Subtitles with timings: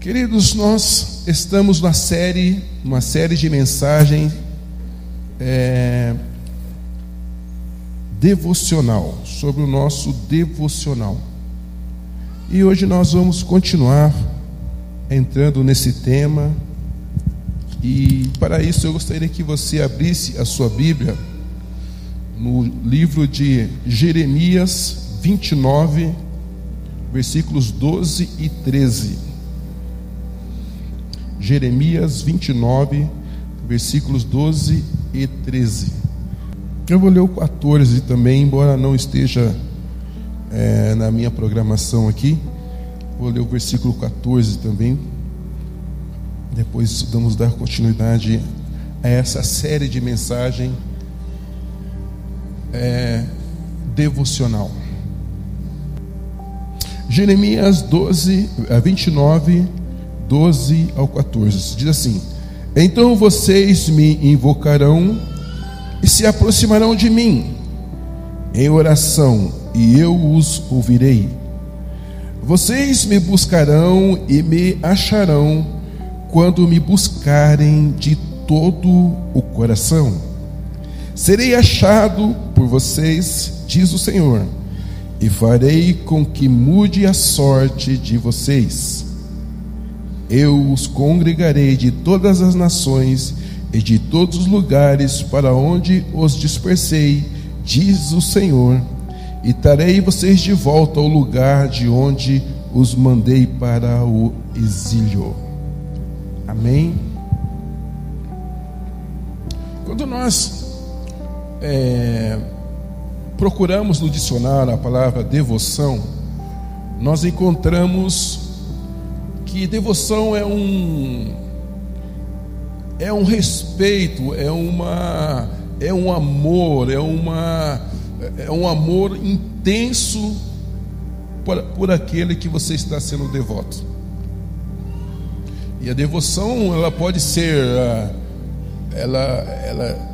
[0.00, 4.32] Queridos, nós estamos na série, uma série de mensagens
[5.38, 6.14] é,
[8.18, 11.20] devocional, sobre o nosso devocional.
[12.50, 14.10] E hoje nós vamos continuar
[15.10, 16.50] entrando nesse tema.
[17.82, 21.14] E para isso eu gostaria que você abrisse a sua Bíblia
[22.38, 26.10] no livro de Jeremias 29,
[27.12, 29.29] versículos 12 e 13.
[31.40, 33.08] Jeremias 29,
[33.66, 35.92] versículos 12 e 13.
[36.88, 39.54] Eu vou ler o 14 também, embora não esteja
[40.52, 42.38] é, na minha programação aqui.
[43.18, 44.98] Vou ler o versículo 14 também.
[46.54, 48.40] Depois vamos dar continuidade
[49.02, 50.72] a essa série de mensagem
[52.72, 53.24] é,
[53.94, 54.70] devocional.
[57.08, 58.48] Jeremias 12,
[58.82, 59.79] 29,
[60.30, 61.76] 12 ao 14.
[61.76, 62.22] Diz assim:
[62.76, 65.20] Então vocês me invocarão
[66.00, 67.56] e se aproximarão de mim
[68.54, 71.28] em oração, e eu os ouvirei.
[72.42, 75.66] Vocês me buscarão e me acharão
[76.30, 78.88] quando me buscarem de todo
[79.34, 80.14] o coração.
[81.14, 84.42] Serei achado por vocês, diz o Senhor,
[85.20, 89.09] e farei com que mude a sorte de vocês
[90.30, 93.34] eu os congregarei de todas as nações
[93.72, 97.24] e de todos os lugares para onde os dispersei,
[97.64, 98.80] diz o Senhor,
[99.42, 102.42] e trarei vocês de volta ao lugar de onde
[102.72, 105.34] os mandei para o exílio.
[106.46, 106.94] Amém?
[109.84, 110.66] Quando nós
[111.60, 112.38] é,
[113.36, 116.00] procuramos no dicionário a palavra devoção,
[117.00, 118.39] nós encontramos
[119.50, 121.34] que devoção é um
[123.00, 125.48] é um respeito, é uma
[125.80, 127.80] é um amor, é uma
[128.38, 130.36] é um amor intenso
[131.44, 133.82] por, por aquele que você está sendo devoto.
[135.80, 137.56] E a devoção, ela pode ser
[138.94, 140.10] ela ela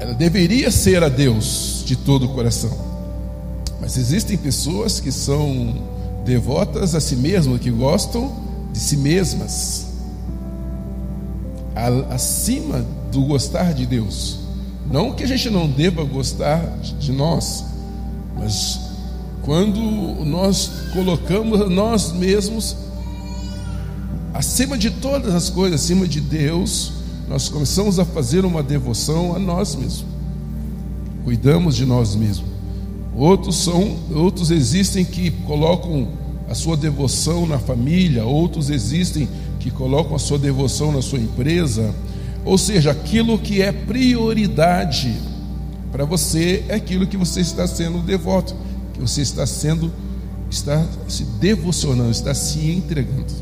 [0.00, 2.70] ela deveria ser a Deus de todo o coração.
[3.80, 5.74] Mas existem pessoas que são
[6.24, 8.47] devotas a si mesmas, que gostam
[8.78, 9.88] de si mesmas,
[12.10, 14.38] acima do gostar de Deus.
[14.88, 16.64] Não que a gente não deva gostar
[17.00, 17.64] de nós,
[18.38, 18.78] mas
[19.42, 19.80] quando
[20.24, 22.76] nós colocamos nós mesmos
[24.32, 26.92] acima de todas as coisas, acima de Deus,
[27.28, 30.04] nós começamos a fazer uma devoção a nós mesmos.
[31.24, 32.48] Cuidamos de nós mesmos.
[33.16, 39.28] Outros são, outros existem que colocam a sua devoção na família, outros existem
[39.60, 41.94] que colocam a sua devoção na sua empresa.
[42.44, 45.14] Ou seja, aquilo que é prioridade
[45.92, 48.54] para você é aquilo que você está sendo devoto,
[48.94, 49.92] que você está sendo,
[50.50, 53.32] está se devocionando, está se entregando.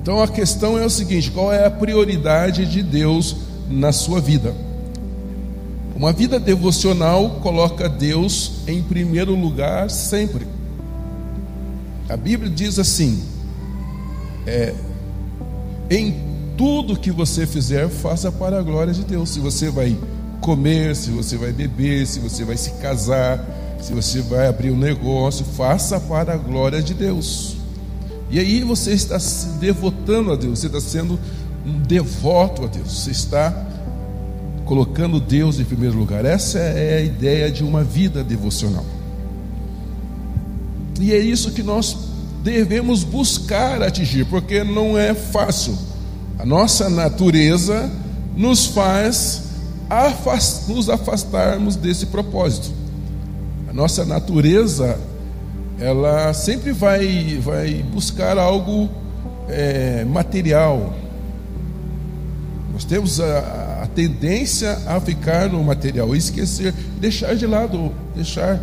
[0.00, 3.36] Então a questão é o seguinte: qual é a prioridade de Deus
[3.68, 4.54] na sua vida?
[5.94, 10.46] Uma vida devocional coloca Deus em primeiro lugar sempre.
[12.10, 13.22] A Bíblia diz assim:
[14.46, 14.74] é,
[15.88, 16.14] em
[16.56, 19.30] tudo que você fizer, faça para a glória de Deus.
[19.30, 19.96] Se você vai
[20.40, 23.46] comer, se você vai beber, se você vai se casar,
[23.80, 27.56] se você vai abrir um negócio, faça para a glória de Deus.
[28.28, 31.18] E aí você está se devotando a Deus, você está sendo
[31.64, 33.66] um devoto a Deus, você está
[34.64, 36.24] colocando Deus em primeiro lugar.
[36.24, 38.84] Essa é a ideia de uma vida devocional.
[41.00, 41.96] E é isso que nós
[42.44, 45.76] devemos buscar atingir, porque não é fácil.
[46.38, 47.90] A nossa natureza
[48.36, 49.44] nos faz
[49.88, 52.70] afast, nos afastarmos desse propósito.
[53.68, 54.98] A nossa natureza,
[55.78, 58.90] ela sempre vai, vai buscar algo
[59.48, 60.94] é, material.
[62.74, 68.60] Nós temos a, a tendência a ficar no material, esquecer, deixar de lado, deixar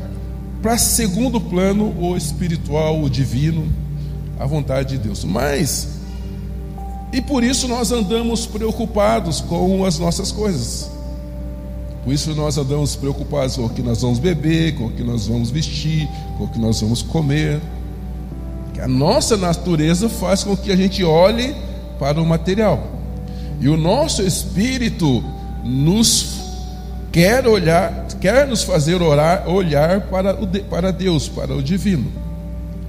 [0.68, 3.72] para segundo plano o espiritual, o divino,
[4.38, 5.24] a vontade de Deus.
[5.24, 5.88] Mas,
[7.14, 10.92] e por isso nós andamos preocupados com as nossas coisas.
[12.04, 15.26] Por isso nós andamos preocupados com o que nós vamos beber, com o que nós
[15.26, 16.06] vamos vestir,
[16.38, 17.62] com o que nós vamos comer.
[18.84, 21.56] A nossa natureza faz com que a gente olhe
[21.98, 22.86] para o material.
[23.62, 25.24] E o nosso espírito
[25.64, 26.47] nos
[27.12, 32.12] quer olhar, quer nos fazer orar, olhar para, o, para Deus, para o divino.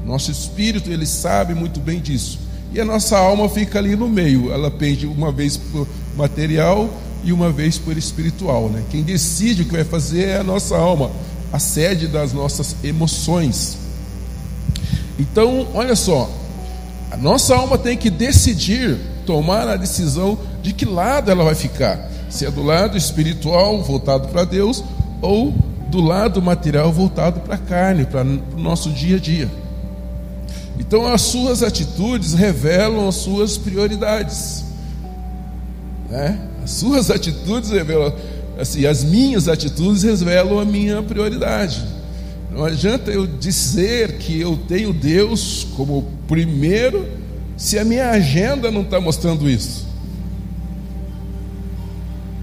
[0.05, 2.39] Nosso espírito, ele sabe muito bem disso.
[2.73, 4.53] e a nossa alma fica ali no meio.
[4.53, 5.87] Ela pende uma vez por
[6.17, 6.89] material
[7.25, 8.69] e uma vez por espiritual.
[8.69, 8.83] Né?
[8.91, 11.11] Quem decide o que vai fazer é a nossa alma,
[11.53, 13.77] a sede das nossas emoções.
[15.19, 16.31] Então, olha só,
[17.11, 22.11] a nossa alma tem que decidir, tomar a decisão de que lado ela vai ficar.
[22.29, 24.85] Se é do lado espiritual, voltado para Deus,
[25.21, 25.55] ou
[25.89, 29.51] do lado material, voltado para a carne, para o nosso dia a dia.
[30.79, 34.65] Então, as suas atitudes revelam as suas prioridades.
[36.09, 36.39] Né?
[36.63, 38.13] As suas atitudes revelam,
[38.59, 41.85] assim, as minhas atitudes revelam a minha prioridade.
[42.51, 47.07] Não adianta eu dizer que eu tenho Deus como primeiro,
[47.57, 49.88] se a minha agenda não está mostrando isso.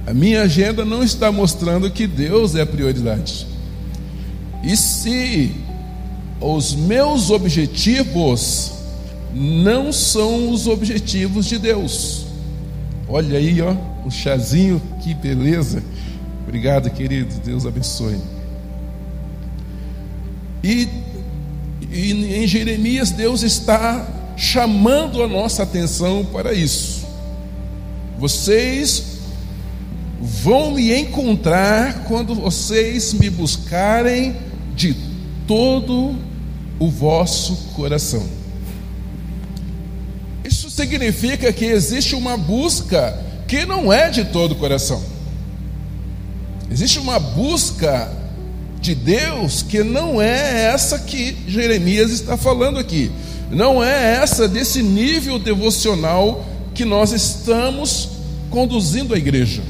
[0.06, 3.48] A minha agenda não está mostrando que Deus é a prioridade.
[4.64, 5.52] E se
[6.40, 8.72] os meus objetivos
[9.34, 12.26] não são os objetivos de Deus?
[13.08, 13.76] Olha aí, ó,
[14.06, 15.84] o chazinho, que beleza.
[16.44, 17.34] Obrigado, querido.
[17.44, 18.20] Deus abençoe.
[20.64, 20.88] E,
[21.92, 27.06] e em Jeremias, Deus está chamando a nossa atenção para isso.
[28.20, 29.15] Vocês
[30.22, 34.36] vão me encontrar quando vocês me buscarem
[34.76, 34.96] de
[35.48, 36.16] todo
[36.80, 38.24] o vosso coração.
[40.44, 45.02] Isso significa que existe uma busca que não é de todo o coração.
[46.70, 48.12] Existe uma busca
[48.82, 53.12] de Deus que não é essa que Jeremias está falando aqui.
[53.52, 58.10] Não é essa desse nível devocional que nós estamos
[58.50, 59.62] conduzindo a igreja.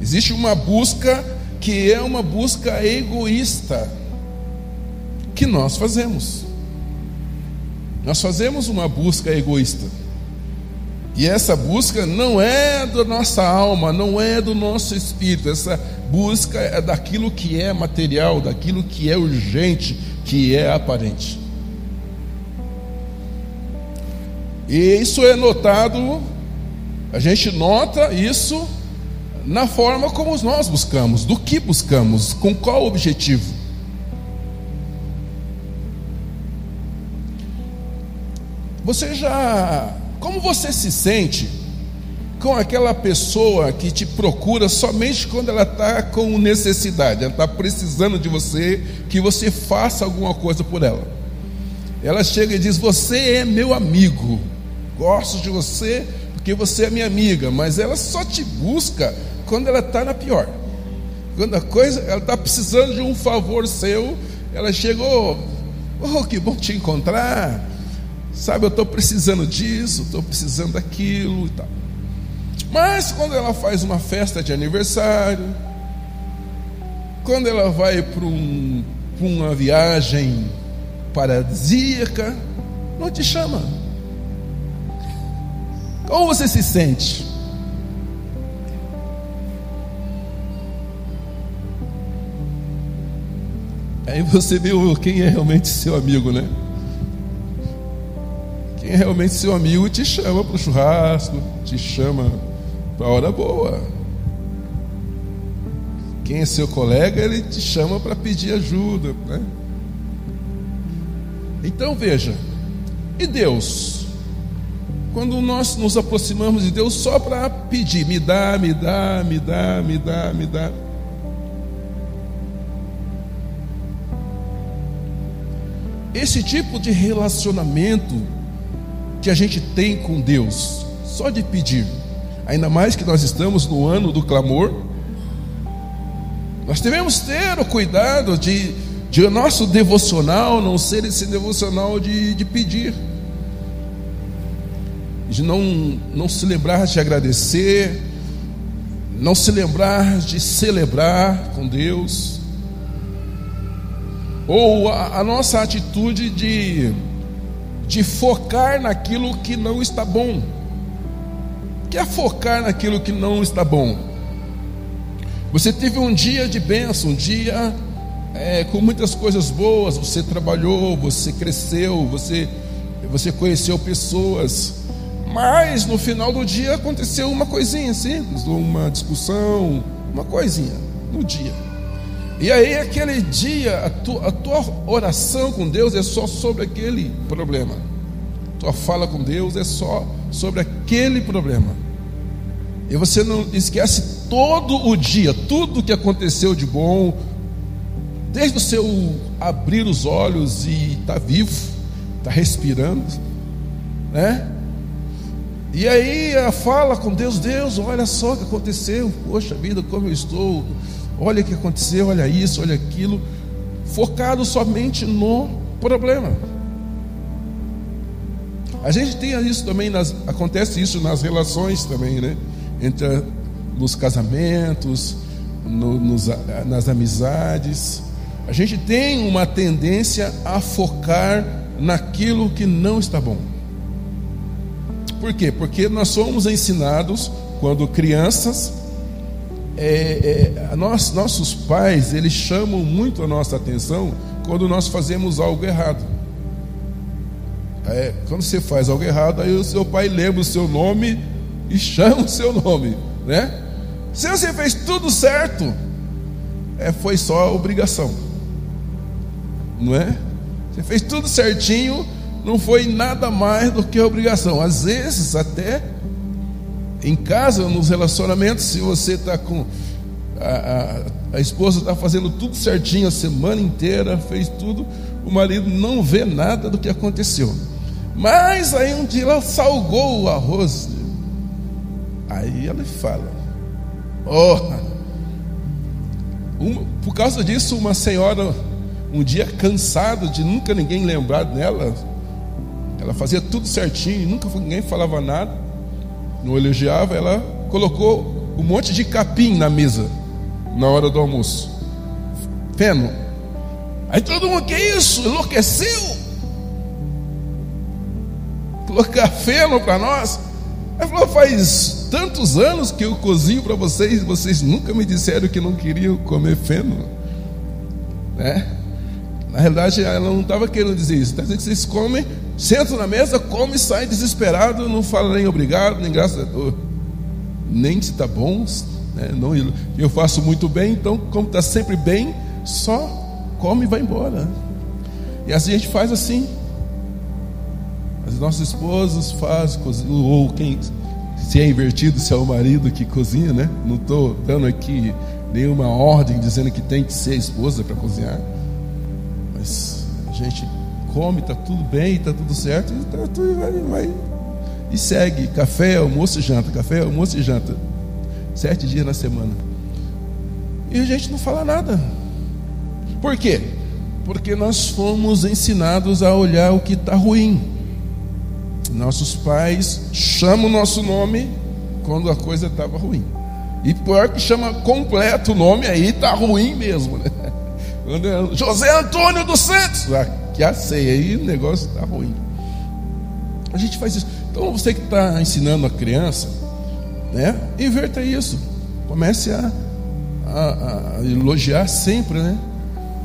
[0.00, 1.24] Existe uma busca
[1.60, 3.90] que é uma busca egoísta
[5.34, 6.44] que nós fazemos.
[8.04, 9.86] Nós fazemos uma busca egoísta.
[11.16, 15.48] E essa busca não é da nossa alma, não é do nosso espírito.
[15.48, 15.80] Essa
[16.10, 21.38] busca é daquilo que é material, daquilo que é urgente, que é aparente.
[24.68, 26.22] E isso é notado,
[27.12, 28.66] a gente nota isso
[29.46, 33.52] na forma como nós buscamos, do que buscamos, com qual objetivo.
[38.84, 39.94] Você já.
[40.20, 41.48] Como você se sente
[42.40, 48.18] com aquela pessoa que te procura somente quando ela está com necessidade, ela está precisando
[48.18, 51.06] de você, que você faça alguma coisa por ela?
[52.02, 54.40] Ela chega e diz: Você é meu amigo,
[54.98, 56.06] gosto de você
[56.44, 59.14] porque você é minha amiga, mas ela só te busca
[59.46, 60.48] quando ela está na pior.
[61.36, 64.16] Quando a coisa, ela está precisando de um favor seu,
[64.54, 65.38] ela chegou,
[66.00, 67.60] oh, que bom te encontrar.
[68.32, 71.68] Sabe, eu estou precisando disso, estou precisando daquilo e tal.
[72.70, 75.54] Mas quando ela faz uma festa de aniversário,
[77.22, 78.84] quando ela vai para um,
[79.20, 80.50] uma viagem
[81.12, 82.36] paradisíaca,
[82.98, 83.62] não te chama.
[86.06, 87.33] Como você se sente?
[94.06, 96.46] Aí você viu quem é realmente seu amigo, né?
[98.78, 102.30] Quem é realmente seu amigo te chama para o churrasco, te chama
[102.98, 103.80] para a hora boa.
[106.24, 109.14] Quem é seu colega, ele te chama para pedir ajuda.
[109.26, 109.40] Né?
[111.62, 112.34] Então veja,
[113.18, 114.06] e Deus?
[115.14, 119.82] Quando nós nos aproximamos de Deus só para pedir, me dá, me dá, me dá,
[119.82, 120.70] me dá, me dá.
[126.14, 128.14] Esse tipo de relacionamento
[129.20, 131.84] que a gente tem com Deus, só de pedir,
[132.46, 134.72] ainda mais que nós estamos no ano do clamor,
[136.66, 138.74] nós devemos ter o cuidado de,
[139.10, 142.94] de o nosso devocional não ser esse devocional de, de pedir,
[145.28, 148.00] de não, não se lembrar de agradecer,
[149.18, 152.40] não se lembrar de celebrar com Deus,
[154.46, 156.94] ou a, a nossa atitude de
[157.86, 160.42] de focar naquilo que não está bom.
[161.90, 163.96] Que é focar naquilo que não está bom.
[165.52, 167.74] Você teve um dia de bênção, um dia
[168.34, 169.96] é, com muitas coisas boas.
[169.96, 172.48] Você trabalhou, você cresceu, você,
[173.10, 174.74] você conheceu pessoas.
[175.32, 179.82] Mas no final do dia aconteceu uma coisinha simples, uma discussão,
[180.12, 180.74] uma coisinha
[181.12, 181.52] no dia.
[182.40, 187.10] E aí, aquele dia, a tua, a tua oração com Deus é só sobre aquele
[187.28, 187.76] problema.
[188.58, 191.74] tua fala com Deus é só sobre aquele problema.
[192.90, 197.16] E você não esquece todo o dia, tudo que aconteceu de bom,
[198.32, 203.04] desde o seu abrir os olhos e estar tá vivo, estar tá respirando,
[204.12, 204.50] né?
[205.72, 210.12] E aí fala com Deus, Deus, olha só o que aconteceu, poxa vida, como eu
[210.12, 210.64] estou,
[211.18, 213.20] olha o que aconteceu, olha isso, olha aquilo,
[213.86, 215.48] focado somente no
[215.80, 216.32] problema.
[218.82, 222.36] A gente tem isso também, nas, acontece isso nas relações também, né?
[222.82, 223.22] Entre
[223.78, 225.16] nos casamentos,
[225.64, 226.28] no, nos,
[226.66, 228.02] nas amizades.
[228.46, 231.44] A gente tem uma tendência a focar
[231.78, 233.38] naquilo que não está bom.
[235.18, 235.50] Por quê?
[235.50, 237.30] Porque nós somos ensinados,
[237.60, 238.70] quando crianças,
[239.76, 244.12] é, é, nós, nossos pais, eles chamam muito a nossa atenção
[244.46, 246.04] quando nós fazemos algo errado.
[247.86, 251.20] É, quando você faz algo errado, aí o seu pai lembra o seu nome
[251.68, 253.62] e chama o seu nome, né?
[254.12, 255.72] Se você fez tudo certo,
[256.78, 258.14] é, foi só obrigação,
[259.78, 260.16] não é?
[260.72, 262.06] Você fez tudo certinho,
[262.44, 264.60] não foi nada mais do que obrigação.
[264.60, 265.82] Às vezes, até
[267.04, 269.64] em casa, nos relacionamentos, se você está com
[270.40, 271.02] a,
[271.34, 274.86] a, a esposa está fazendo tudo certinho a semana inteira, fez tudo,
[275.24, 277.54] o marido não vê nada do que aconteceu.
[278.16, 280.88] Mas aí um dia ela salgou o arroz.
[282.28, 283.30] Aí ela fala:
[284.26, 284.72] Oh,
[286.58, 288.54] uma, por causa disso, uma senhora,
[289.12, 291.94] um dia cansada de nunca ninguém lembrar dela,
[293.00, 295.52] ela fazia tudo certinho, nunca ninguém falava nada,
[296.44, 297.38] não elogiava, ela
[297.70, 300.08] colocou um monte de capim na mesa
[300.76, 301.70] na hora do almoço.
[302.76, 303.10] Feno.
[304.10, 305.22] Aí todo mundo, que isso?
[305.22, 306.24] Enlouqueceu?
[308.94, 310.38] colocar feno para nós.
[310.98, 315.60] Ele falou: faz tantos anos que eu cozinho para vocês, vocês nunca me disseram que
[315.60, 317.04] não queriam comer feno.
[318.36, 318.66] Né?
[319.50, 321.32] Na realidade, ela não estava querendo dizer isso.
[321.32, 322.24] Está dizendo que vocês comem,
[322.56, 326.74] sentam na mesa, comem e saem desesperados, não falam nem obrigado, nem graças a Deus.
[327.70, 328.64] Nem se está bom,
[329.14, 329.30] né?
[329.34, 329.54] não,
[329.98, 332.34] eu faço muito bem, então, como está sempre bem,
[332.64, 333.08] só
[333.58, 334.48] come e vai embora.
[335.46, 336.46] E assim a gente faz assim.
[338.26, 340.78] As nossas esposas fazem, ou quem
[341.36, 343.68] se é invertido, se é o marido que cozinha, né?
[343.84, 345.14] Não estou dando aqui
[345.52, 348.40] nenhuma ordem dizendo que tem que ser a esposa para cozinhar.
[349.54, 350.66] Mas a gente
[351.14, 354.10] come, está tudo bem, está tudo certo, e tá tudo vai, vai
[354.94, 355.48] e segue.
[355.48, 357.76] Café, almoço e janta, café, almoço e janta.
[358.54, 359.52] Sete dias na semana.
[360.90, 362.00] E a gente não fala nada.
[363.20, 363.60] Por quê?
[364.24, 367.60] Porque nós fomos ensinados a olhar o que está ruim.
[368.92, 371.50] Nossos pais chamam o nosso nome
[372.04, 373.24] quando a coisa estava ruim.
[373.82, 377.18] E pior que chama completo o nome, aí está ruim mesmo.
[377.18, 377.30] Né?
[378.06, 380.08] É José Antônio dos Santos.
[380.54, 382.34] Que a ceia aí o negócio está ruim.
[383.72, 384.26] A gente faz isso.
[384.50, 386.48] Então você que está ensinando a criança,
[387.32, 387.58] né?
[387.78, 388.58] Inverta isso.
[389.08, 389.72] Comece a,
[390.46, 392.56] a, a elogiar sempre, né?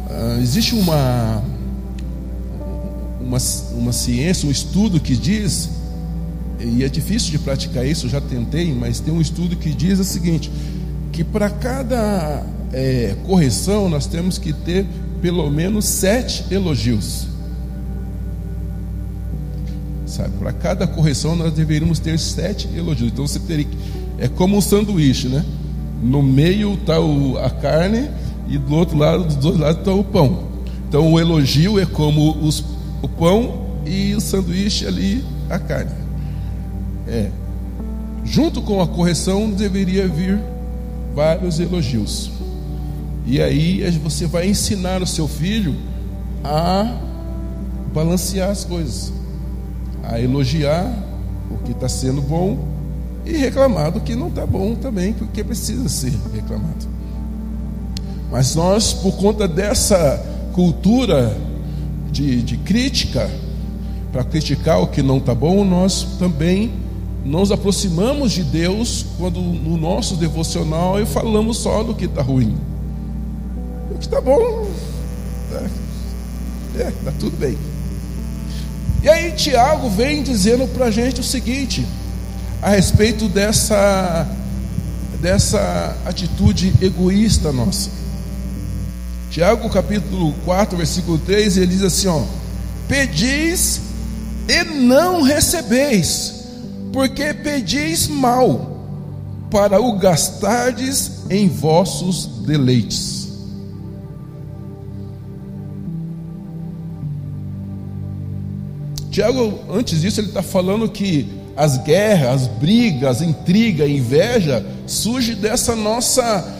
[0.09, 1.43] Ah, existe uma
[3.29, 3.37] uma,
[3.73, 5.69] uma ciência, um estudo que diz,
[6.59, 10.03] e é difícil de praticar isso, já tentei, mas tem um estudo que diz o
[10.03, 10.51] seguinte:
[11.11, 12.43] que para cada
[12.73, 14.85] é, correção nós temos que ter
[15.21, 17.27] pelo menos sete elogios.
[20.05, 23.11] Sabe, para cada correção nós deveríamos ter sete elogios.
[23.11, 23.77] Então você teria que,
[24.17, 25.45] é como um sanduíche, né?
[26.01, 26.95] No meio está
[27.45, 28.09] a carne
[28.47, 30.43] e do outro lado, dos dois lados está o pão.
[30.87, 32.63] Então o elogio é como os
[33.01, 35.91] o pão e o sanduíche ali, a carne.
[37.07, 37.29] É.
[38.23, 40.39] Junto com a correção deveria vir
[41.15, 42.31] vários elogios.
[43.29, 45.75] E aí você vai ensinar o seu filho
[46.43, 46.97] a
[47.93, 49.13] balancear as coisas,
[50.01, 50.91] a elogiar
[51.51, 52.57] o que está sendo bom
[53.23, 56.87] e reclamar do que não está bom também, porque precisa ser reclamado.
[58.31, 61.37] Mas nós, por conta dessa cultura
[62.11, 63.29] de, de crítica,
[64.11, 66.73] para criticar o que não está bom, nós também
[67.23, 72.68] nos aproximamos de Deus quando no nosso devocional e falamos só do que está ruim.
[73.97, 74.69] Está bom,
[75.53, 77.57] é, é, tá tudo bem.
[79.01, 81.87] E aí Tiago vem dizendo para a gente o seguinte,
[82.61, 84.27] a respeito dessa,
[85.21, 87.89] dessa atitude egoísta nossa.
[89.29, 92.23] Tiago capítulo 4, versículo 3, ele diz assim: ó,
[92.87, 93.81] pedis
[94.47, 96.45] e não recebeis,
[96.91, 98.77] porque pedis mal,
[99.49, 103.18] para o gastardes em vossos deleites.
[109.11, 115.75] Tiago, antes disso, ele está falando que as guerras, as brigas, intriga, inveja surge dessa
[115.75, 116.57] nossa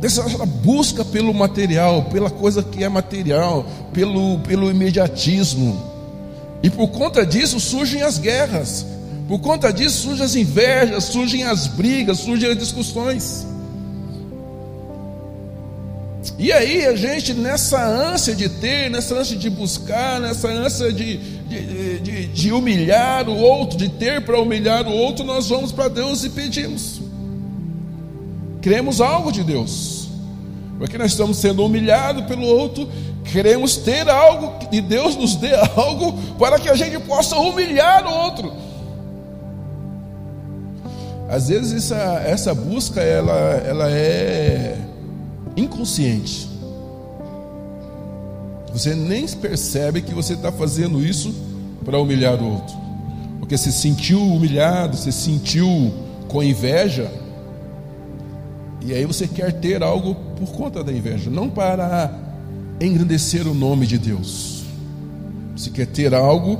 [0.00, 5.80] dessa busca pelo material, pela coisa que é material, pelo, pelo imediatismo.
[6.62, 8.84] E por conta disso surgem as guerras,
[9.26, 13.46] por conta disso surgem as invejas, surgem as brigas, surgem as discussões.
[16.38, 21.16] E aí a gente, nessa ânsia de ter, nessa ânsia de buscar, nessa ânsia de,
[21.16, 25.88] de, de, de humilhar o outro, de ter para humilhar o outro, nós vamos para
[25.88, 27.00] Deus e pedimos.
[28.60, 30.08] Queremos algo de Deus,
[30.78, 32.88] porque nós estamos sendo humilhados pelo outro,
[33.24, 38.14] queremos ter algo, e Deus nos dê algo para que a gente possa humilhar o
[38.24, 38.52] outro.
[41.28, 43.32] Às vezes essa, essa busca ela,
[43.66, 44.76] ela é
[45.56, 46.48] inconsciente.
[48.72, 51.32] Você nem percebe que você está fazendo isso
[51.84, 52.74] para humilhar o outro,
[53.38, 55.92] porque se sentiu humilhado, se sentiu
[56.28, 57.10] com inveja,
[58.84, 62.12] e aí você quer ter algo por conta da inveja, não para
[62.80, 64.64] engrandecer o nome de Deus.
[65.56, 66.58] Você quer ter algo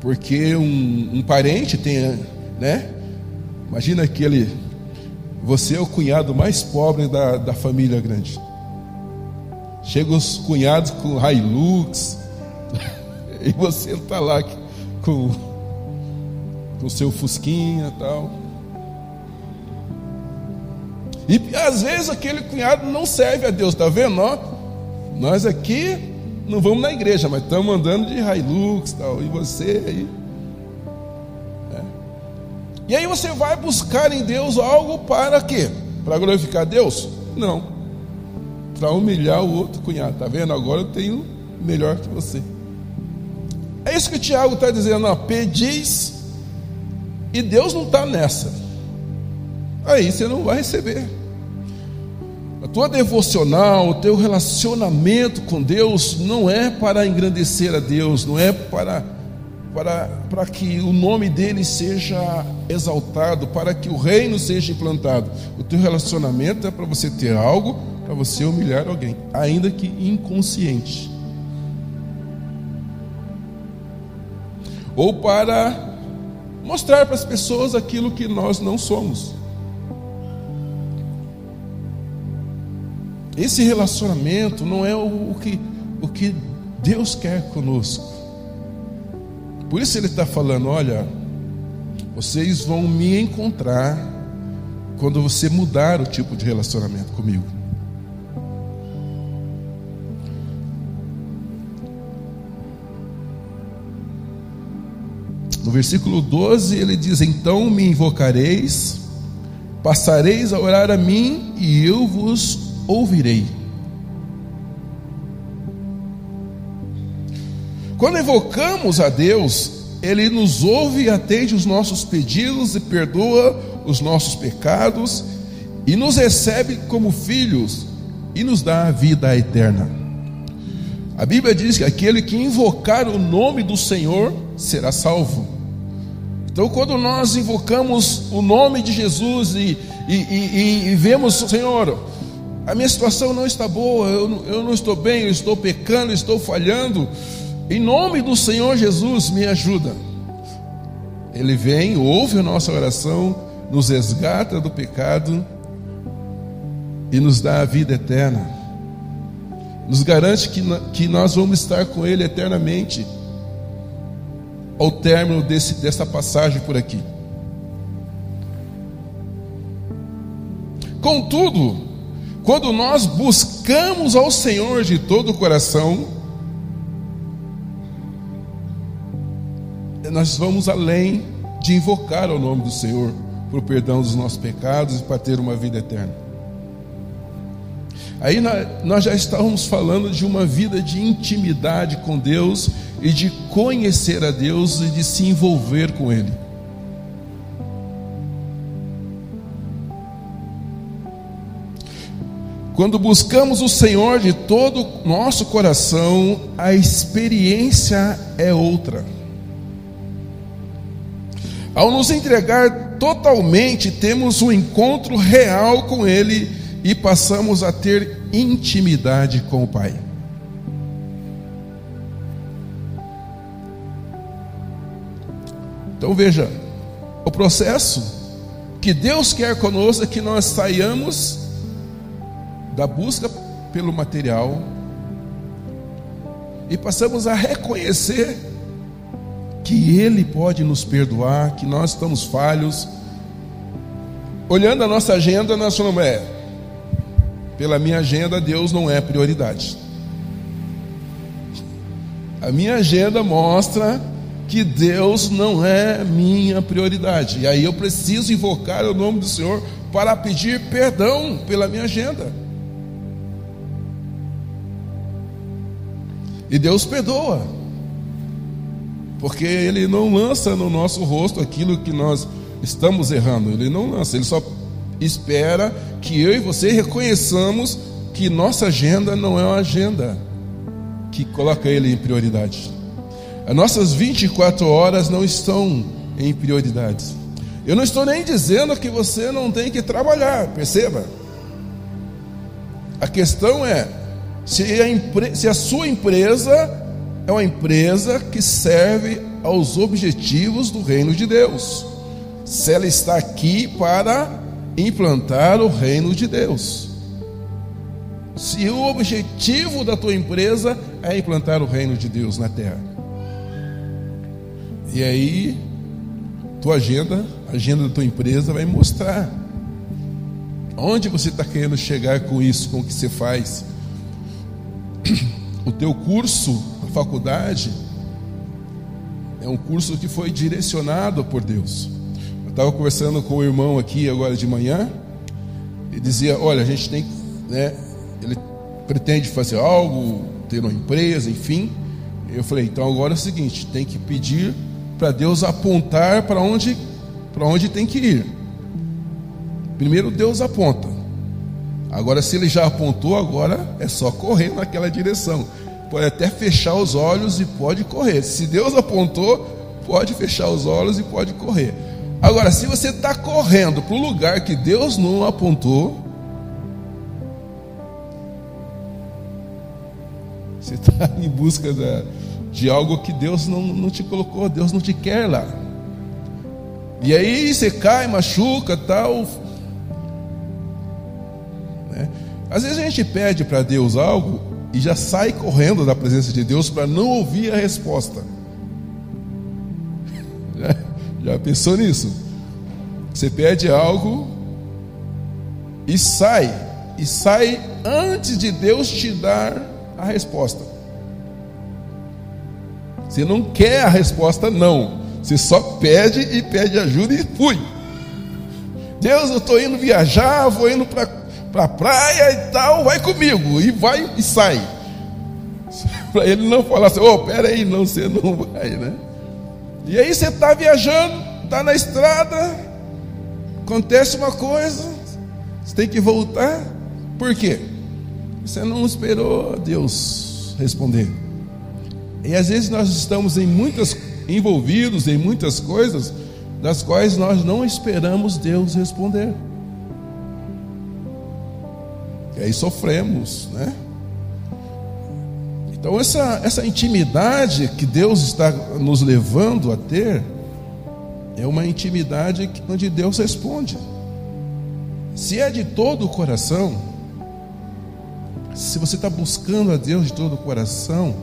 [0.00, 2.20] porque um, um parente tem,
[2.60, 2.90] né?
[3.68, 4.48] Imagina aquele
[5.44, 8.40] você é o cunhado mais pobre da, da família grande.
[9.82, 12.18] Chegam os cunhados com Hilux,
[13.44, 14.42] e você está lá
[15.02, 15.30] com
[16.82, 18.30] o seu Fusquinha e tal.
[21.28, 24.20] E às vezes aquele cunhado não serve a Deus, está vendo?
[24.20, 24.38] Ó,
[25.16, 25.98] nós aqui
[26.46, 29.22] não vamos na igreja, mas estamos andando de Hilux tal.
[29.22, 30.23] E você aí
[32.88, 35.70] e aí você vai buscar em Deus algo para quê?
[36.04, 37.08] Para glorificar Deus?
[37.36, 37.64] Não.
[38.78, 40.18] Para humilhar o outro cunhado.
[40.18, 40.52] Tá vendo?
[40.52, 41.24] Agora eu tenho
[41.62, 42.42] melhor que você.
[43.84, 45.06] É isso que o Tiago está dizendo.
[45.06, 46.14] Ó, pedis
[47.32, 48.52] e Deus não está nessa.
[49.84, 51.04] Aí você não vai receber.
[52.62, 58.38] A tua devocional, o teu relacionamento com Deus não é para engrandecer a Deus, não
[58.38, 59.04] é para
[59.74, 65.28] para, para que o nome dele seja exaltado, para que o reino seja implantado.
[65.58, 71.10] O teu relacionamento é para você ter algo, para você humilhar alguém, ainda que inconsciente.
[74.94, 75.96] Ou para
[76.62, 79.34] mostrar para as pessoas aquilo que nós não somos.
[83.36, 85.58] Esse relacionamento não é o, que,
[86.00, 86.32] o que
[86.80, 88.13] Deus quer conosco.
[89.74, 91.04] Por isso ele está falando: olha,
[92.14, 93.98] vocês vão me encontrar
[94.98, 97.42] quando você mudar o tipo de relacionamento comigo.
[105.64, 109.00] No versículo 12 ele diz: Então me invocareis,
[109.82, 113.63] passareis a orar a mim e eu vos ouvirei.
[117.98, 119.70] Quando invocamos a Deus,
[120.02, 125.24] Ele nos ouve e atende os nossos pedidos e perdoa os nossos pecados
[125.86, 127.86] e nos recebe como filhos
[128.34, 129.88] e nos dá a vida eterna.
[131.16, 135.46] A Bíblia diz que aquele que invocar o nome do Senhor será salvo.
[136.50, 139.76] Então, quando nós invocamos o nome de Jesus e,
[140.08, 141.98] e, e, e vemos, Senhor,
[142.66, 146.38] a minha situação não está boa, eu, eu não estou bem, eu estou pecando, estou
[146.38, 147.08] falhando,
[147.70, 149.94] em nome do Senhor Jesus, me ajuda.
[151.32, 153.34] Ele vem, ouve a nossa oração,
[153.70, 155.44] nos resgata do pecado
[157.10, 158.48] e nos dá a vida eterna.
[159.88, 163.06] Nos garante que, que nós vamos estar com Ele eternamente
[164.78, 167.00] ao término desse, dessa passagem por aqui.
[171.00, 171.76] Contudo,
[172.44, 176.13] quando nós buscamos ao Senhor de todo o coração,
[180.14, 181.24] nós vamos além
[181.60, 183.12] de invocar o nome do Senhor
[183.50, 186.14] para o perdão dos nossos pecados e para ter uma vida eterna.
[188.20, 188.40] Aí
[188.84, 192.70] nós já estávamos falando de uma vida de intimidade com Deus
[193.02, 196.32] e de conhecer a Deus e de se envolver com Ele.
[202.76, 209.04] Quando buscamos o Senhor de todo o nosso coração, a experiência é outra.
[211.74, 216.50] Ao nos entregar totalmente, temos um encontro real com Ele
[216.84, 219.98] e passamos a ter intimidade com o Pai.
[225.98, 226.48] Então veja,
[227.24, 228.22] o processo
[228.80, 231.38] que Deus quer conosco é que nós saiamos
[232.76, 233.28] da busca
[233.72, 234.62] pelo material
[236.68, 238.36] e passamos a reconhecer
[239.64, 242.86] que Ele pode nos perdoar, que nós estamos falhos.
[244.48, 246.22] Olhando a nossa agenda, nós falamos, é,
[247.56, 249.78] pela minha agenda, Deus não é prioridade.
[252.42, 253.98] A minha agenda mostra
[254.46, 257.40] que Deus não é minha prioridade.
[257.40, 262.30] E aí eu preciso invocar o nome do Senhor para pedir perdão pela minha agenda.
[266.50, 267.63] E Deus perdoa.
[269.24, 272.28] Porque Ele não lança no nosso rosto aquilo que nós
[272.62, 273.48] estamos errando.
[273.52, 274.42] Ele não lança, Ele só
[275.00, 277.78] espera que eu e você reconheçamos
[278.12, 280.18] que nossa agenda não é uma agenda
[281.10, 282.70] que coloca Ele em prioridade.
[283.46, 285.82] As nossas 24 horas não estão
[286.18, 287.14] em prioridades.
[287.66, 291.06] Eu não estou nem dizendo que você não tem que trabalhar, perceba.
[293.00, 293.88] A questão é
[294.44, 296.83] se a, se a sua empresa
[297.26, 301.86] é uma empresa que serve aos objetivos do reino de Deus.
[302.44, 304.28] Se ela está aqui para
[304.76, 306.90] implantar o reino de Deus.
[308.36, 312.80] Se o objetivo da tua empresa é implantar o reino de Deus na terra.
[314.92, 315.58] E aí,
[316.60, 319.30] tua agenda, a agenda da tua empresa vai mostrar
[320.76, 323.64] onde você está querendo chegar com isso, com o que você faz
[325.64, 327.72] o teu curso, faculdade,
[329.42, 331.90] é um curso que foi direcionado por Deus.
[332.44, 334.88] Eu estava conversando com o irmão aqui agora de manhã,
[335.92, 337.04] e dizia: Olha, a gente tem,
[337.50, 337.74] né,
[338.22, 338.38] ele
[338.86, 341.70] pretende fazer algo, ter uma empresa, enfim.
[342.32, 344.54] Eu falei: Então agora é o seguinte, tem que pedir
[344.96, 346.76] para Deus apontar para onde,
[347.32, 348.26] para onde tem que ir.
[349.76, 350.88] Primeiro Deus aponta.
[351.90, 355.46] Agora, se ele já apontou, agora é só correr naquela direção.
[355.94, 358.20] Pode até fechar os olhos e pode correr.
[358.20, 359.46] Se Deus apontou,
[359.86, 361.72] pode fechar os olhos e pode correr.
[362.20, 366.04] Agora, se você está correndo para o lugar que Deus não apontou,
[370.60, 372.02] você está em busca da,
[372.50, 375.46] de algo que Deus não, não te colocou, Deus não te quer lá.
[377.02, 379.24] E aí você cai, machuca, tal,
[382.50, 386.42] Às vezes a gente pede para Deus algo e já sai correndo da presença de
[386.42, 388.22] Deus para não ouvir a resposta.
[390.58, 390.76] Já,
[391.32, 392.12] já pensou nisso?
[393.12, 394.28] Você pede algo
[395.86, 396.52] e sai,
[396.98, 399.60] e sai antes de Deus te dar
[399.98, 400.62] a resposta.
[403.08, 405.00] Você não quer a resposta, não.
[405.22, 407.58] Você só pede e pede ajuda e fui.
[409.00, 411.23] Deus, eu estou indo viajar, vou indo para
[411.54, 413.60] para a praia e tal, vai comigo.
[413.60, 414.60] E vai e sai.
[416.12, 418.92] Para ele não falar assim, ô, oh, peraí, não, você não vai, né?
[419.86, 421.14] E aí você está viajando,
[421.44, 422.56] está na estrada,
[423.62, 424.82] acontece uma coisa,
[425.64, 426.60] você tem que voltar.
[427.18, 427.60] Por quê?
[428.44, 431.08] Você não esperou Deus responder.
[432.24, 436.12] E às vezes nós estamos em muitas envolvidos em muitas coisas
[436.60, 439.34] das quais nós não esperamos Deus responder.
[442.36, 443.72] E aí sofremos, né?
[445.72, 450.22] Então essa, essa intimidade que Deus está nos levando a ter
[451.36, 453.76] é uma intimidade onde Deus responde.
[455.14, 456.76] Se é de todo o coração,
[458.54, 461.14] se você está buscando a Deus de todo o coração,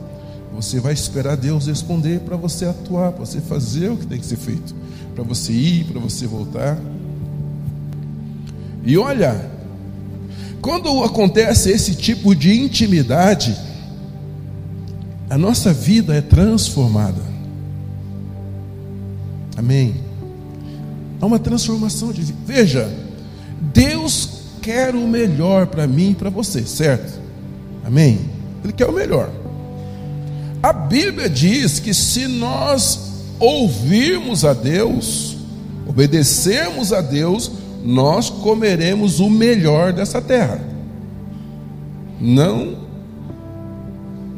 [0.54, 4.26] você vai esperar Deus responder para você atuar, para você fazer o que tem que
[4.26, 4.74] ser feito,
[5.14, 6.78] para você ir, para você voltar.
[8.84, 9.50] E olha,
[10.62, 13.58] quando acontece esse tipo de intimidade,
[15.28, 17.20] a nossa vida é transformada.
[19.56, 19.96] Amém.
[21.20, 22.38] Há uma transformação de vida.
[22.46, 22.92] Veja,
[23.60, 24.28] Deus
[24.62, 27.20] quer o melhor para mim e para você, certo?
[27.84, 28.20] Amém?
[28.62, 29.30] Ele quer o melhor.
[30.62, 33.00] A Bíblia diz que se nós
[33.40, 35.36] ouvirmos a Deus,
[35.88, 37.50] obedecermos a Deus,
[37.82, 40.60] nós comeremos o melhor dessa terra.
[42.20, 42.76] Não,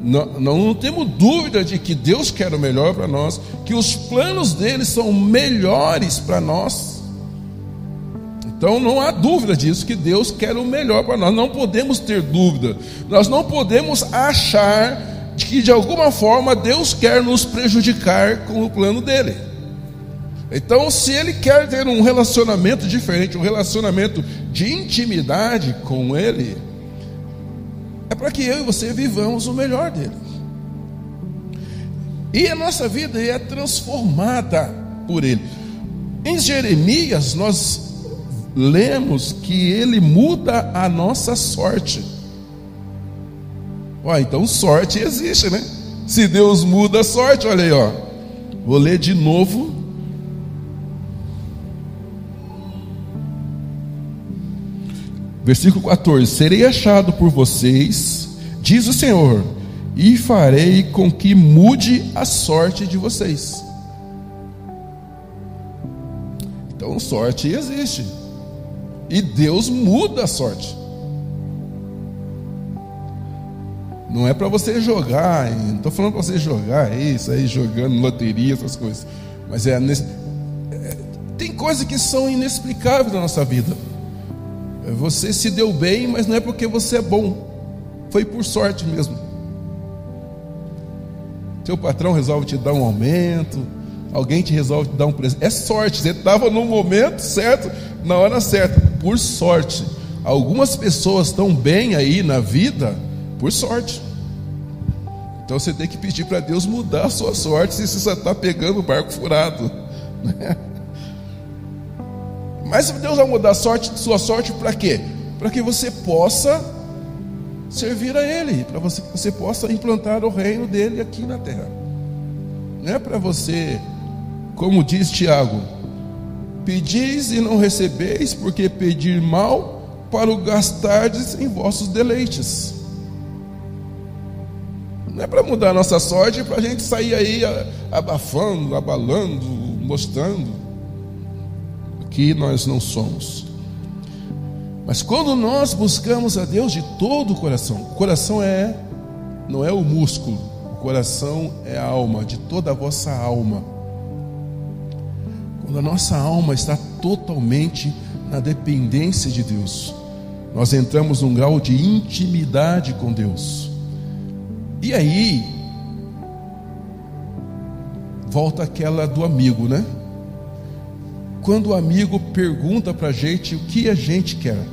[0.02, 4.54] não, não temos dúvida de que Deus quer o melhor para nós, que os planos
[4.54, 7.02] dele são melhores para nós.
[8.46, 11.35] Então não há dúvida disso, que Deus quer o melhor para nós.
[11.35, 12.76] Não podemos ter dúvida.
[13.09, 19.00] Nós não podemos achar que de alguma forma Deus quer nos prejudicar com o plano
[19.00, 19.35] dele.
[20.54, 26.56] Então, se ele quer ter um relacionamento diferente, um relacionamento de intimidade com ele,
[28.08, 30.14] é para que eu e você vivamos o melhor dele.
[32.32, 34.72] E a nossa vida é transformada
[35.08, 35.42] por ele.
[36.24, 37.80] Em Jeremias, nós
[38.54, 42.04] lemos que ele muda a nossa sorte.
[44.04, 45.64] Ué, então sorte existe, né?
[46.06, 47.90] Se Deus muda a sorte, olha aí, ó.
[48.64, 49.73] Vou ler de novo.
[55.44, 58.30] Versículo 14: Serei achado por vocês,
[58.62, 59.44] diz o Senhor,
[59.94, 63.62] e farei com que mude a sorte de vocês.
[66.74, 68.04] Então, sorte existe.
[69.11, 70.76] E Deus muda a sorte.
[74.11, 78.54] Não é para você jogar, não estou falando para você jogar isso aí, jogando loteria,
[78.54, 79.07] essas coisas.
[79.50, 80.96] Mas é, é
[81.37, 83.76] tem coisas que são inexplicáveis na nossa vida.
[84.92, 87.48] Você se deu bem, mas não é porque você é bom,
[88.10, 89.16] foi por sorte mesmo.
[91.64, 93.66] Seu patrão resolve te dar um aumento,
[94.12, 95.42] alguém te resolve te dar um presente.
[95.42, 97.70] É sorte, você estava no momento certo,
[98.04, 99.84] na hora certa, por sorte.
[100.22, 102.94] Algumas pessoas estão bem aí na vida
[103.38, 104.02] por sorte.
[105.44, 108.80] Então você tem que pedir para Deus mudar a sua sorte se você está pegando
[108.80, 109.70] o barco furado.
[110.24, 110.56] Né?
[112.74, 115.00] Mas Deus vai mudar a sorte, sua sorte para quê?
[115.38, 116.60] Para que você possa
[117.70, 121.68] servir a Ele, para você, que você possa implantar o reino dele aqui na terra.
[122.82, 123.80] Não é para você,
[124.56, 125.60] como diz Tiago,
[126.64, 132.74] Pedis e não recebeis, porque pedir mal para o gastardes em vossos deleites.
[135.06, 137.42] Não é para mudar a nossa sorte, para a gente sair aí
[137.92, 140.63] abafando, abalando, mostrando
[142.14, 143.44] que nós não somos.
[144.87, 148.77] Mas quando nós buscamos a Deus de todo o coração, o coração é
[149.48, 150.38] não é o músculo,
[150.72, 153.62] o coração é a alma, de toda a vossa alma.
[155.62, 157.92] Quando a nossa alma está totalmente
[158.31, 159.94] na dependência de Deus,
[160.55, 163.70] nós entramos num grau de intimidade com Deus.
[164.81, 165.42] E aí,
[168.29, 169.85] volta aquela do amigo, né?
[171.44, 174.66] Quando o amigo pergunta para a gente o que a gente quer.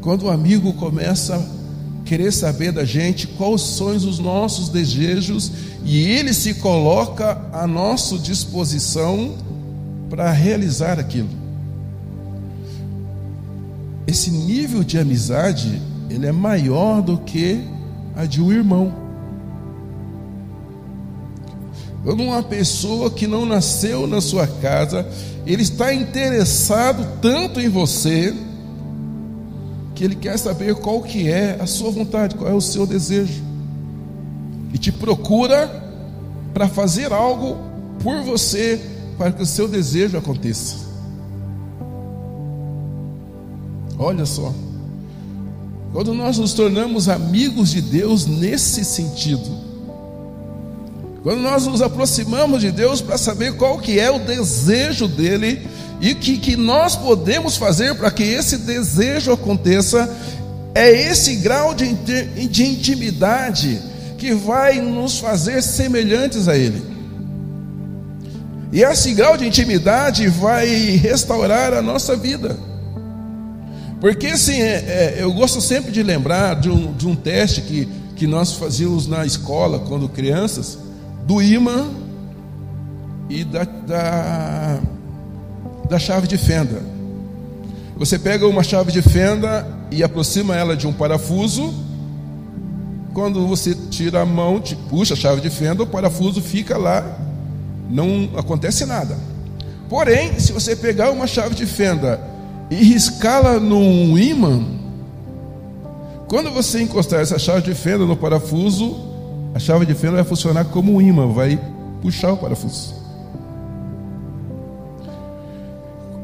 [0.00, 5.50] Quando o amigo começa a querer saber da gente quais são os nossos desejos
[5.84, 9.34] e ele se coloca à nossa disposição
[10.08, 11.28] para realizar aquilo.
[14.06, 17.60] Esse nível de amizade, ele é maior do que
[18.14, 18.94] a de um irmão.
[22.02, 25.06] Quando uma pessoa que não nasceu na sua casa,
[25.46, 28.34] ele está interessado tanto em você,
[29.94, 33.50] que ele quer saber qual que é a sua vontade, qual é o seu desejo
[34.72, 35.68] e te procura
[36.54, 37.56] para fazer algo
[38.02, 38.80] por você,
[39.18, 40.76] para que o seu desejo aconteça.
[43.98, 44.52] Olha só,
[45.92, 49.69] quando nós nos tornamos amigos de Deus nesse sentido,
[51.22, 55.66] quando nós nos aproximamos de Deus para saber qual que é o desejo dele
[56.00, 60.10] e que, que nós podemos fazer para que esse desejo aconteça,
[60.74, 63.80] é esse grau de, de intimidade
[64.16, 66.82] que vai nos fazer semelhantes a Ele.
[68.72, 72.56] E esse grau de intimidade vai restaurar a nossa vida.
[74.00, 77.86] Porque assim, é, é, eu gosto sempre de lembrar de um, de um teste que,
[78.16, 80.78] que nós fazíamos na escola quando crianças,
[81.30, 81.88] do imã
[83.28, 84.80] e da, da,
[85.88, 86.82] da chave de fenda.
[87.96, 91.72] Você pega uma chave de fenda e aproxima ela de um parafuso
[93.14, 97.04] quando você tira a mão, puxa a chave de fenda, o parafuso fica lá,
[97.88, 99.16] não acontece nada.
[99.88, 102.20] Porém, se você pegar uma chave de fenda
[102.68, 104.66] e riscá-la num ímã,
[106.26, 109.09] quando você encostar essa chave de fenda no parafuso,
[109.54, 111.60] a chave de fenda vai funcionar como um ímã, vai
[112.00, 112.94] puxar o parafuso.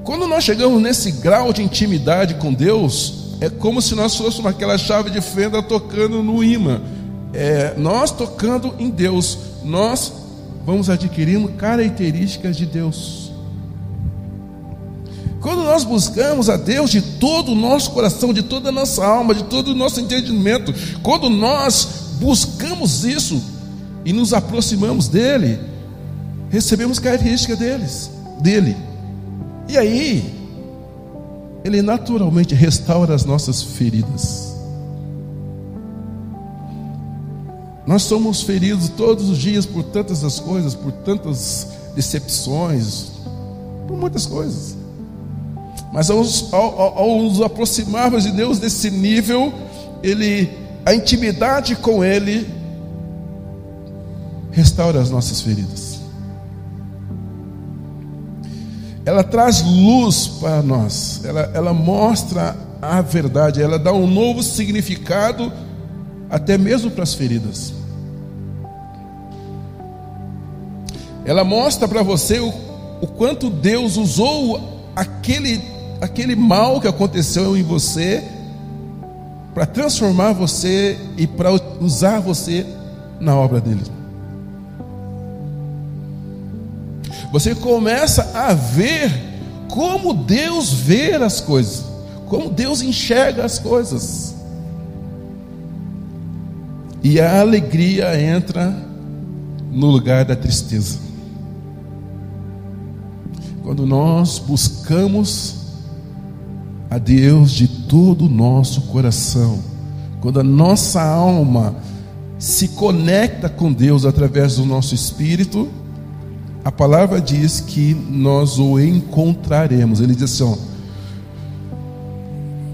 [0.05, 4.79] Quando nós chegamos nesse grau de intimidade com Deus, é como se nós fôssemos aquela
[4.79, 6.81] chave de fenda tocando no imã.
[7.35, 10.13] É, nós tocando em Deus, nós
[10.65, 13.33] vamos adquirindo características de Deus.
[15.41, 19.35] Quando nós buscamos a Deus de todo o nosso coração, de toda a nossa alma,
[19.35, 23.43] de todo o nosso entendimento, quando nós buscamos isso
[24.05, 25.59] e nos aproximamos dele,
[26.51, 28.77] recebemos características deles, dele.
[29.69, 30.35] E aí,
[31.65, 34.55] ele naturalmente restaura as nossas feridas.
[37.87, 43.13] Nós somos feridos todos os dias por tantas as coisas, por tantas decepções,
[43.87, 44.77] por muitas coisas.
[45.93, 49.53] Mas ao, ao, ao nos aproximarmos de Deus desse nível,
[50.03, 50.51] Ele,
[50.87, 52.49] a intimidade com Ele,
[54.53, 55.99] restaura as nossas feridas.
[59.05, 65.53] Ela traz luz para nós, ela, ela mostra a verdade, ela dá um novo significado
[66.31, 67.75] até mesmo para as feridas.
[71.25, 72.53] Ela mostra para você o,
[73.01, 75.61] o quanto Deus usou aquele,
[76.01, 78.36] aquele mal que aconteceu em você
[79.57, 82.67] para transformar você e para usar você
[83.19, 83.81] na obra dele.
[87.33, 89.11] Você começa a ver
[89.71, 91.87] como Deus vê as coisas,
[92.27, 94.35] como Deus enxerga as coisas.
[97.03, 98.77] E a alegria entra
[99.73, 100.99] no lugar da tristeza.
[103.63, 105.66] Quando nós buscamos
[106.91, 109.59] a Deus de todo o nosso coração,
[110.21, 111.77] quando a nossa alma
[112.39, 115.69] se conecta com Deus através do nosso espírito,
[116.65, 120.01] a palavra diz que nós o encontraremos.
[120.01, 120.57] Ele diz assim: ó,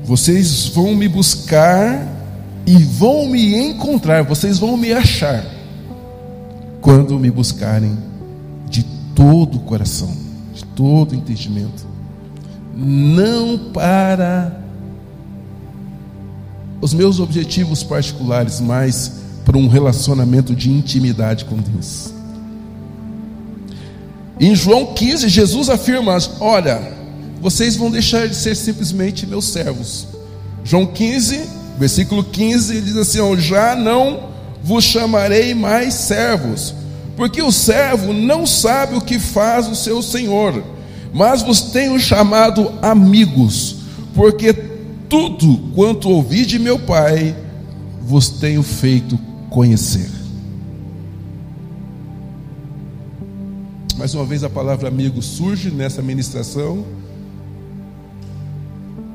[0.04, 2.06] vocês vão me buscar
[2.66, 5.44] e vão me encontrar, vocês vão me achar
[6.80, 7.96] quando me buscarem
[8.68, 8.82] de
[9.14, 10.22] todo o coração
[10.74, 11.86] todo entendimento,
[12.82, 14.60] não para
[16.80, 19.12] os meus objetivos particulares, mas
[19.44, 22.12] para um relacionamento de intimidade com Deus.
[24.40, 26.92] Em João 15, Jesus afirma: Olha,
[27.40, 30.08] vocês vão deixar de ser simplesmente meus servos.
[30.64, 34.30] João 15, versículo 15, ele diz assim: oh, Já não
[34.62, 36.74] vos chamarei mais servos
[37.16, 40.62] porque o servo não sabe o que faz o seu senhor,
[41.12, 43.76] mas vos tenho chamado amigos,
[44.14, 44.52] porque
[45.08, 47.36] tudo quanto ouvi de meu Pai
[48.00, 49.18] vos tenho feito
[49.50, 50.10] conhecer.
[54.02, 56.84] Mais uma vez a palavra amigo surge nessa ministração.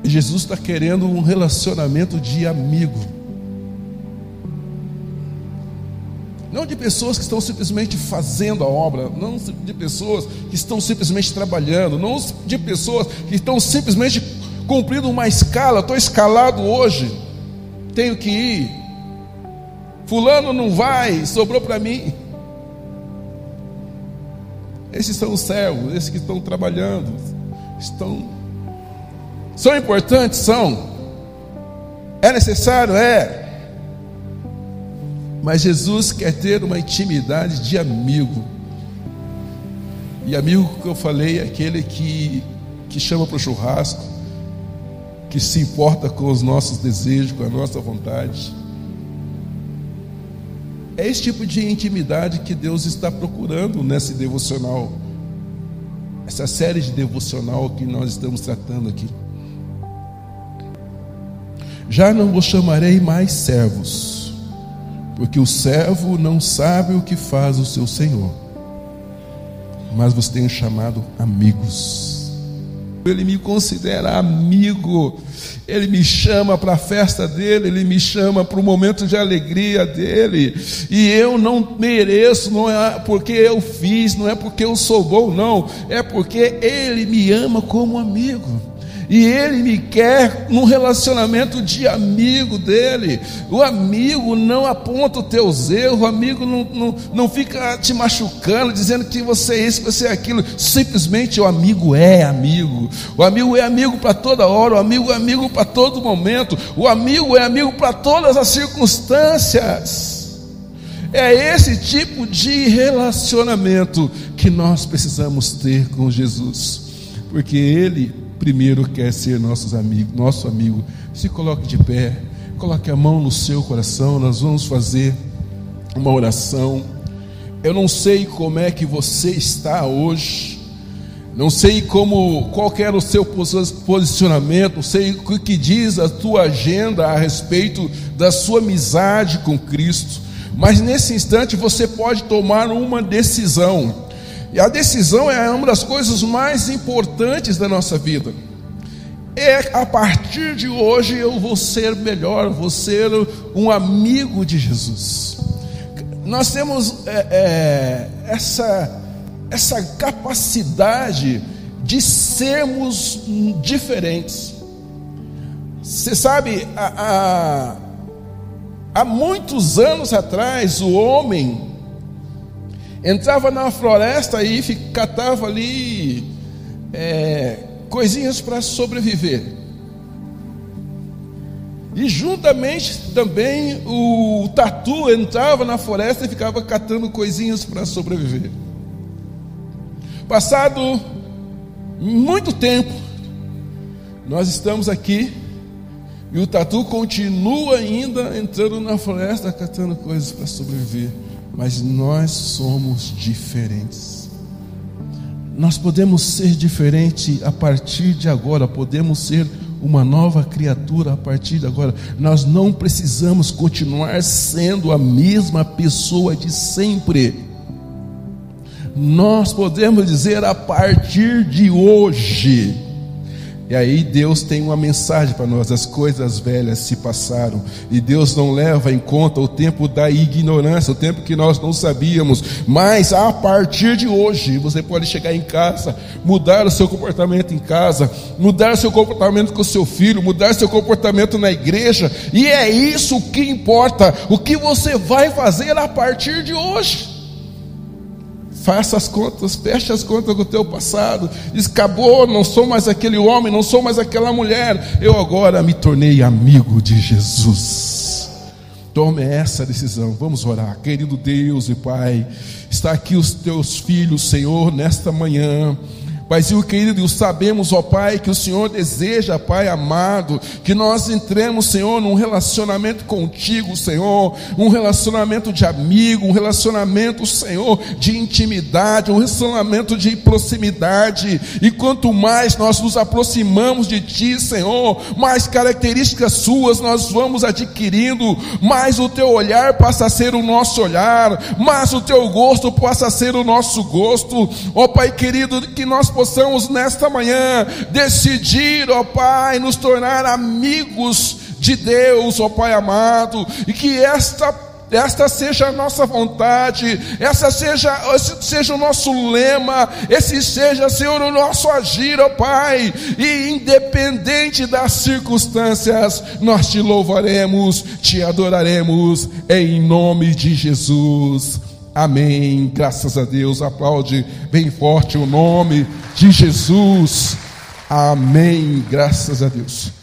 [0.03, 3.16] E Jesus está querendo um relacionamento de amigo.
[6.51, 11.33] Não de pessoas que estão simplesmente fazendo a obra, não de pessoas que estão simplesmente
[11.33, 14.21] trabalhando, não de pessoas que estão simplesmente
[14.65, 15.81] cumprindo uma escala.
[15.81, 17.11] Estou escalado hoje,
[17.93, 18.71] tenho que ir.
[20.05, 22.13] Fulano não vai, sobrou para mim.
[24.93, 27.13] Esses são os servos, esses que estão trabalhando,
[27.77, 28.29] estão.
[29.55, 30.39] São importantes?
[30.39, 30.95] São.
[32.21, 32.95] É necessário?
[32.95, 33.46] É.
[35.43, 38.43] Mas Jesus quer ter uma intimidade de amigo.
[40.25, 42.43] E amigo que eu falei é aquele que,
[42.89, 44.03] que chama para o churrasco,
[45.29, 48.53] que se importa com os nossos desejos, com a nossa vontade.
[50.97, 54.91] É esse tipo de intimidade que Deus está procurando nesse devocional,
[56.25, 59.07] essa série de devocional que nós estamos tratando aqui.
[61.89, 64.16] Já não vos chamarei mais servos
[65.17, 68.31] porque o servo não sabe o que faz o seu senhor,
[69.95, 72.31] mas você tem chamado amigos.
[73.03, 75.19] Ele me considera amigo,
[75.67, 79.87] ele me chama para a festa dele, ele me chama para o momento de alegria
[79.87, 80.53] dele,
[80.87, 85.31] e eu não mereço, não é porque eu fiz, não é porque eu sou bom,
[85.31, 88.76] não, é porque ele me ama como amigo.
[89.09, 93.21] E ele me quer num relacionamento de amigo dele.
[93.49, 98.73] O amigo não aponta os teus erros, o amigo não, não, não fica te machucando,
[98.73, 100.43] dizendo que você é isso, que você é aquilo.
[100.57, 102.89] Simplesmente o amigo é amigo.
[103.15, 106.85] O amigo é amigo para toda hora, o amigo é amigo para todo momento, o
[106.85, 110.17] amigo é amigo para todas as circunstâncias.
[111.13, 116.81] É esse tipo de relacionamento que nós precisamos ter com Jesus,
[117.31, 120.83] porque Ele primeiro quer ser nossos amigos, nosso amigo.
[121.13, 122.15] Se coloque de pé,
[122.57, 125.13] coloque a mão no seu coração, nós vamos fazer
[125.95, 126.83] uma oração.
[127.63, 130.57] Eu não sei como é que você está hoje.
[131.35, 136.43] Não sei como qual era o seu posicionamento, não sei o que diz a tua
[136.43, 140.19] agenda a respeito da sua amizade com Cristo.
[140.55, 144.06] Mas nesse instante você pode tomar uma decisão.
[144.53, 148.33] E a decisão é uma das coisas mais importantes da nossa vida.
[149.35, 153.11] É a partir de hoje eu vou ser melhor, vou ser
[153.53, 155.37] um amigo de Jesus.
[156.25, 159.01] Nós temos é, é, essa,
[159.51, 161.41] essa capacidade
[161.83, 163.21] de sermos
[163.61, 164.55] diferentes.
[165.81, 167.75] Você sabe, há, há,
[169.01, 171.76] há muitos anos atrás, o homem
[173.03, 176.23] entrava na floresta e catava ali
[176.93, 177.57] é,
[177.89, 179.43] coisinhas para sobreviver.
[181.95, 188.51] E juntamente também o tatu entrava na floresta e ficava catando coisinhas para sobreviver.
[190.27, 191.01] Passado
[191.99, 192.91] muito tempo,
[194.27, 195.33] nós estamos aqui
[196.31, 201.09] e o tatu continua ainda entrando na floresta catando coisas para sobreviver
[201.57, 204.29] mas nós somos diferentes.
[205.57, 209.47] Nós podemos ser diferente a partir de agora, podemos ser
[209.81, 211.95] uma nova criatura a partir de agora.
[212.19, 217.43] Nós não precisamos continuar sendo a mesma pessoa de sempre.
[218.95, 222.86] Nós podemos dizer a partir de hoje
[223.69, 227.61] e aí Deus tem uma mensagem para nós: as coisas velhas se passaram,
[227.91, 231.73] e Deus não leva em conta o tempo da ignorância, o tempo que nós não
[231.73, 237.53] sabíamos, mas a partir de hoje você pode chegar em casa, mudar o seu comportamento
[237.53, 238.09] em casa,
[238.39, 242.47] mudar o seu comportamento com o seu filho, mudar o seu comportamento na igreja, e
[242.47, 247.16] é isso que importa, o que você vai fazer a partir de hoje.
[248.67, 251.29] Faça as contas, feche as contas com o teu passado.
[251.53, 254.99] Diz, acabou, não sou mais aquele homem, não sou mais aquela mulher.
[254.99, 258.29] Eu agora me tornei amigo de Jesus.
[258.93, 260.17] Tome essa decisão.
[260.19, 260.79] Vamos orar.
[260.83, 262.27] Querido Deus e Pai,
[262.69, 265.77] está aqui os teus filhos, Senhor, nesta manhã.
[266.27, 272.01] Paizinho querido, sabemos, ó Pai, que o Senhor deseja, Pai amado, que nós entremos, Senhor,
[272.01, 279.97] num relacionamento contigo, Senhor, um relacionamento de amigo, um relacionamento, Senhor, de intimidade, um relacionamento
[279.97, 281.39] de proximidade.
[281.61, 288.37] E quanto mais nós nos aproximamos de Ti, Senhor, mais características Suas nós vamos adquirindo,
[288.61, 293.07] mais o Teu olhar passa a ser o nosso olhar, mais o Teu gosto passa
[293.07, 294.49] a ser o nosso gosto.
[294.75, 301.75] Ó Pai querido, que nós possamos nesta manhã decidir, ó Pai, nos tornar amigos de
[301.75, 308.41] Deus, ó Pai amado, e que esta esta seja a nossa vontade, essa seja, esse
[308.41, 314.93] seja o nosso lema, esse seja, Senhor, o nosso agir, ó Pai, e independente das
[314.93, 321.66] circunstâncias, nós te louvaremos, te adoraremos, em nome de Jesus.
[321.97, 322.71] Amém.
[322.71, 323.63] Graças a Deus.
[323.63, 327.35] Aplaude bem forte o nome de Jesus.
[327.89, 328.85] Amém.
[328.87, 329.96] Graças a Deus.